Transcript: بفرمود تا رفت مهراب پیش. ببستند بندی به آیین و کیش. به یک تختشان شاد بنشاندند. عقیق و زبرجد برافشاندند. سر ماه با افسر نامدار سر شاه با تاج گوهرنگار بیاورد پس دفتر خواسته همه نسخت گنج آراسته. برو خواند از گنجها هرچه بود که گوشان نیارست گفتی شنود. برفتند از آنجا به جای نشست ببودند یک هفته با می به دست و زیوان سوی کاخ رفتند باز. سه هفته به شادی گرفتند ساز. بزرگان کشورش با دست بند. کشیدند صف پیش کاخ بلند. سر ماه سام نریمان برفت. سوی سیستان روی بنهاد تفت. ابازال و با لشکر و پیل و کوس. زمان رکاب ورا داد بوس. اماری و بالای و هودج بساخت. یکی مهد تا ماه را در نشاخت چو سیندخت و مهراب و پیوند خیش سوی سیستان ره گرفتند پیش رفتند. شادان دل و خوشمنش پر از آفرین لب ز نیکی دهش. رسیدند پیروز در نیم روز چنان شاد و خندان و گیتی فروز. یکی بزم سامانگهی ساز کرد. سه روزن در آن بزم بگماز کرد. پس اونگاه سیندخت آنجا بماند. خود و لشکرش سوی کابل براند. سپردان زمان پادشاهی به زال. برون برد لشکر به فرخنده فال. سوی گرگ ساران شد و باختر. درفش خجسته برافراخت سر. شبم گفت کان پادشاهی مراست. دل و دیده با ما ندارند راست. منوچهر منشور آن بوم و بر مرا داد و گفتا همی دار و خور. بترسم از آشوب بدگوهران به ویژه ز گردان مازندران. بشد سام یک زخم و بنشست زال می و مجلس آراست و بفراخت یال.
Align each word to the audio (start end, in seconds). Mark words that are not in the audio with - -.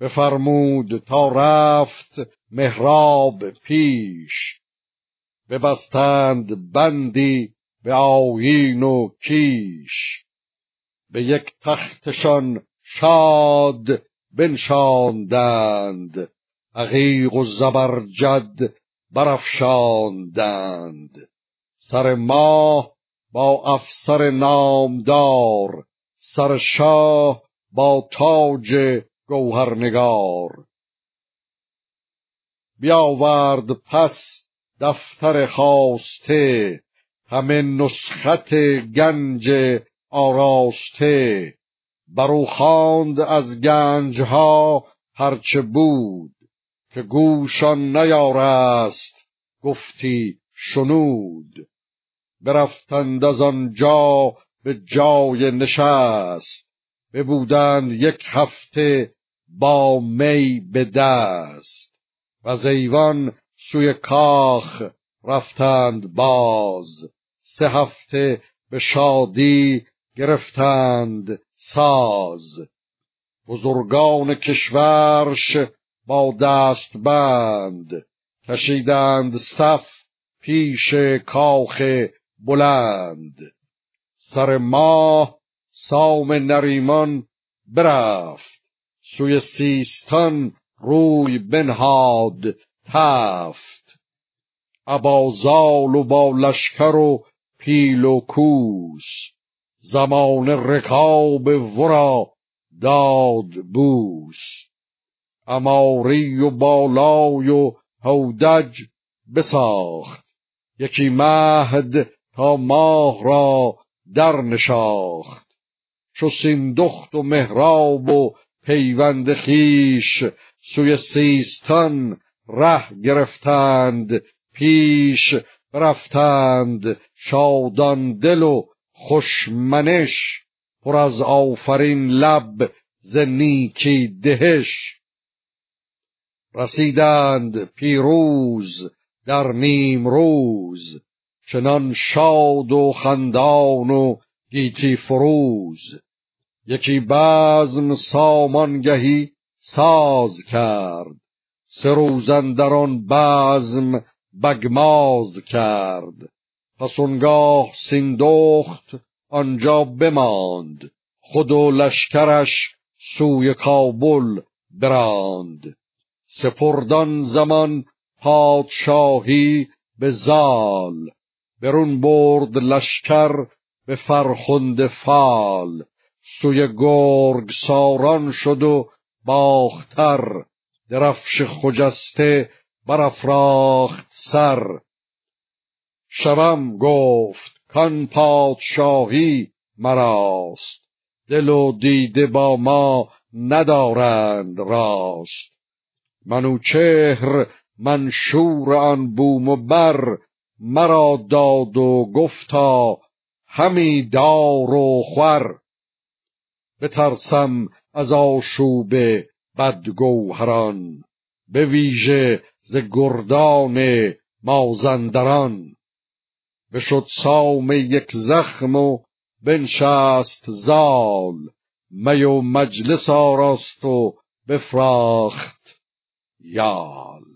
بفرمود 0.00 0.98
تا 0.98 1.28
رفت 1.28 2.14
مهراب 2.50 3.50
پیش. 3.50 4.60
ببستند 5.50 6.72
بندی 6.72 7.54
به 7.84 7.94
آیین 7.94 8.82
و 8.82 9.08
کیش. 9.22 10.24
به 11.10 11.22
یک 11.22 11.54
تختشان 11.60 12.62
شاد 12.82 13.86
بنشاندند. 14.32 16.28
عقیق 16.74 17.34
و 17.34 17.44
زبرجد 17.44 18.74
برافشاندند. 19.10 20.48
سر 21.76 22.14
ماه 22.14 22.92
با 23.32 23.74
افسر 23.74 24.30
نامدار 24.30 25.84
سر 26.18 26.56
شاه 26.56 27.42
با 27.72 28.08
تاج 28.12 28.74
گوهرنگار 29.26 30.66
بیاورد 32.80 33.72
پس 33.72 34.44
دفتر 34.80 35.46
خواسته 35.46 36.80
همه 37.26 37.62
نسخت 37.62 38.54
گنج 38.94 39.48
آراسته. 40.10 41.54
برو 42.08 42.44
خواند 42.44 43.20
از 43.20 43.60
گنجها 43.60 44.86
هرچه 45.14 45.62
بود 45.62 46.34
که 46.94 47.02
گوشان 47.02 47.96
نیارست 47.96 49.28
گفتی 49.62 50.38
شنود. 50.54 51.68
برفتند 52.40 53.24
از 53.24 53.40
آنجا 53.40 54.36
به 54.64 54.80
جای 54.84 55.50
نشست 55.50 56.66
ببودند 57.12 57.92
یک 57.92 58.24
هفته 58.26 59.15
با 59.48 60.00
می 60.00 60.60
به 60.60 60.84
دست 60.84 62.00
و 62.44 62.56
زیوان 62.56 63.32
سوی 63.56 63.94
کاخ 63.94 64.82
رفتند 65.24 66.14
باز. 66.14 67.10
سه 67.42 67.68
هفته 67.68 68.42
به 68.70 68.78
شادی 68.78 69.86
گرفتند 70.16 71.40
ساز. 71.56 72.58
بزرگان 73.48 74.34
کشورش 74.34 75.56
با 76.06 76.34
دست 76.40 76.96
بند. 76.96 78.06
کشیدند 78.48 79.36
صف 79.36 79.86
پیش 80.40 80.94
کاخ 81.26 81.82
بلند. 82.38 83.36
سر 84.16 84.56
ماه 84.56 85.38
سام 85.70 86.32
نریمان 86.32 87.26
برفت. 87.66 88.55
سوی 89.08 89.40
سیستان 89.40 90.52
روی 90.78 91.38
بنهاد 91.38 92.40
تفت. 92.84 93.98
ابازال 94.86 95.94
و 95.94 96.04
با 96.04 96.30
لشکر 96.30 96.96
و 96.96 97.24
پیل 97.58 98.04
و 98.04 98.20
کوس. 98.20 99.04
زمان 99.78 100.48
رکاب 100.48 101.46
ورا 101.78 102.32
داد 102.82 103.50
بوس. 103.74 104.38
اماری 105.46 106.40
و 106.40 106.50
بالای 106.50 107.48
و 107.48 107.72
هودج 108.02 108.80
بساخت. 109.36 110.26
یکی 110.78 111.08
مهد 111.08 112.10
تا 112.34 112.56
ماه 112.56 113.24
را 113.24 113.76
در 114.14 114.42
نشاخت 114.42 115.46
چو 116.14 116.30
سیندخت 116.30 117.14
و 117.14 117.22
مهراب 117.22 118.08
و 118.08 118.34
پیوند 118.66 119.32
خیش 119.32 120.24
سوی 120.60 120.96
سیستان 120.96 122.20
ره 122.48 123.00
گرفتند 123.04 124.10
پیش 124.54 125.34
رفتند. 125.74 127.00
شادان 127.14 128.18
دل 128.18 128.42
و 128.42 128.62
خوشمنش 128.92 130.44
پر 130.82 130.96
از 130.96 131.22
آفرین 131.22 132.08
لب 132.08 132.72
ز 133.00 133.16
نیکی 133.16 134.08
دهش. 134.22 135.00
رسیدند 136.54 137.64
پیروز 137.64 138.92
در 139.26 139.52
نیم 139.52 140.08
روز 140.08 141.02
چنان 141.48 141.92
شاد 141.92 142.72
و 142.72 142.92
خندان 142.92 143.90
و 143.90 144.16
گیتی 144.50 144.96
فروز. 144.96 146.00
یکی 146.68 147.00
بزم 147.00 147.94
سامانگهی 147.94 149.30
ساز 149.58 150.42
کرد. 150.48 151.16
سه 151.66 151.94
روزن 151.94 152.54
در 152.54 152.74
آن 152.74 153.06
بزم 153.06 154.04
بگماز 154.42 155.40
کرد. 155.44 156.14
پس 156.78 157.00
اونگاه 157.00 157.70
سیندخت 157.74 158.96
آنجا 159.28 159.84
بماند. 159.84 160.90
خود 161.20 161.50
و 161.50 161.70
لشکرش 161.70 162.76
سوی 162.98 163.54
کابل 163.54 164.40
براند. 164.70 165.76
سپردان 166.26 167.20
زمان 167.20 167.84
پادشاهی 168.20 169.68
به 169.98 170.10
زال. 170.10 171.10
برون 171.62 172.00
برد 172.00 172.56
لشکر 172.56 173.46
به 173.86 173.94
فرخنده 173.94 174.88
فال. 174.88 175.84
سوی 176.28 176.68
گرگ 176.78 177.50
ساران 177.50 178.32
شد 178.32 178.62
و 178.62 178.88
باختر. 179.24 180.44
درفش 180.90 181.42
خجسته 181.42 182.50
برافراخت 182.86 184.06
سر. 184.10 184.78
شبم 186.08 186.78
گفت 186.78 187.52
کان 187.68 188.06
پادشاهی 188.06 189.52
مراست. 189.78 190.84
دل 191.28 191.48
و 191.48 191.72
دیده 191.72 192.26
با 192.26 192.56
ما 192.56 193.08
ندارند 193.32 194.58
راست. 194.58 195.52
منوچهر 196.26 197.46
منشور 197.78 198.74
آن 198.74 199.14
بوم 199.14 199.48
و 199.48 199.56
بر 199.56 200.18
مرا 200.60 201.26
داد 201.30 201.76
و 201.76 202.12
گفتا 202.14 202.98
همی 203.46 204.02
دار 204.02 204.74
و 204.74 205.02
خور. 205.14 205.60
بترسم 206.80 207.68
از 207.94 208.12
آشوب 208.12 208.94
بدگوهران 209.58 211.04
به 211.48 211.66
ویژه 211.66 212.42
ز 212.62 212.76
گردان 212.76 213.78
مازندران. 214.42 215.76
بشد 216.72 217.06
سام 217.08 217.72
یک 217.72 218.12
زخم 218.12 218.76
و 218.76 218.98
بنشست 219.42 220.44
زال 220.46 221.34
می 221.90 222.22
و 222.22 222.40
مجلس 222.40 223.10
آراست 223.10 223.84
و 223.84 224.14
بفراخت 224.48 225.80
یال. 226.40 227.35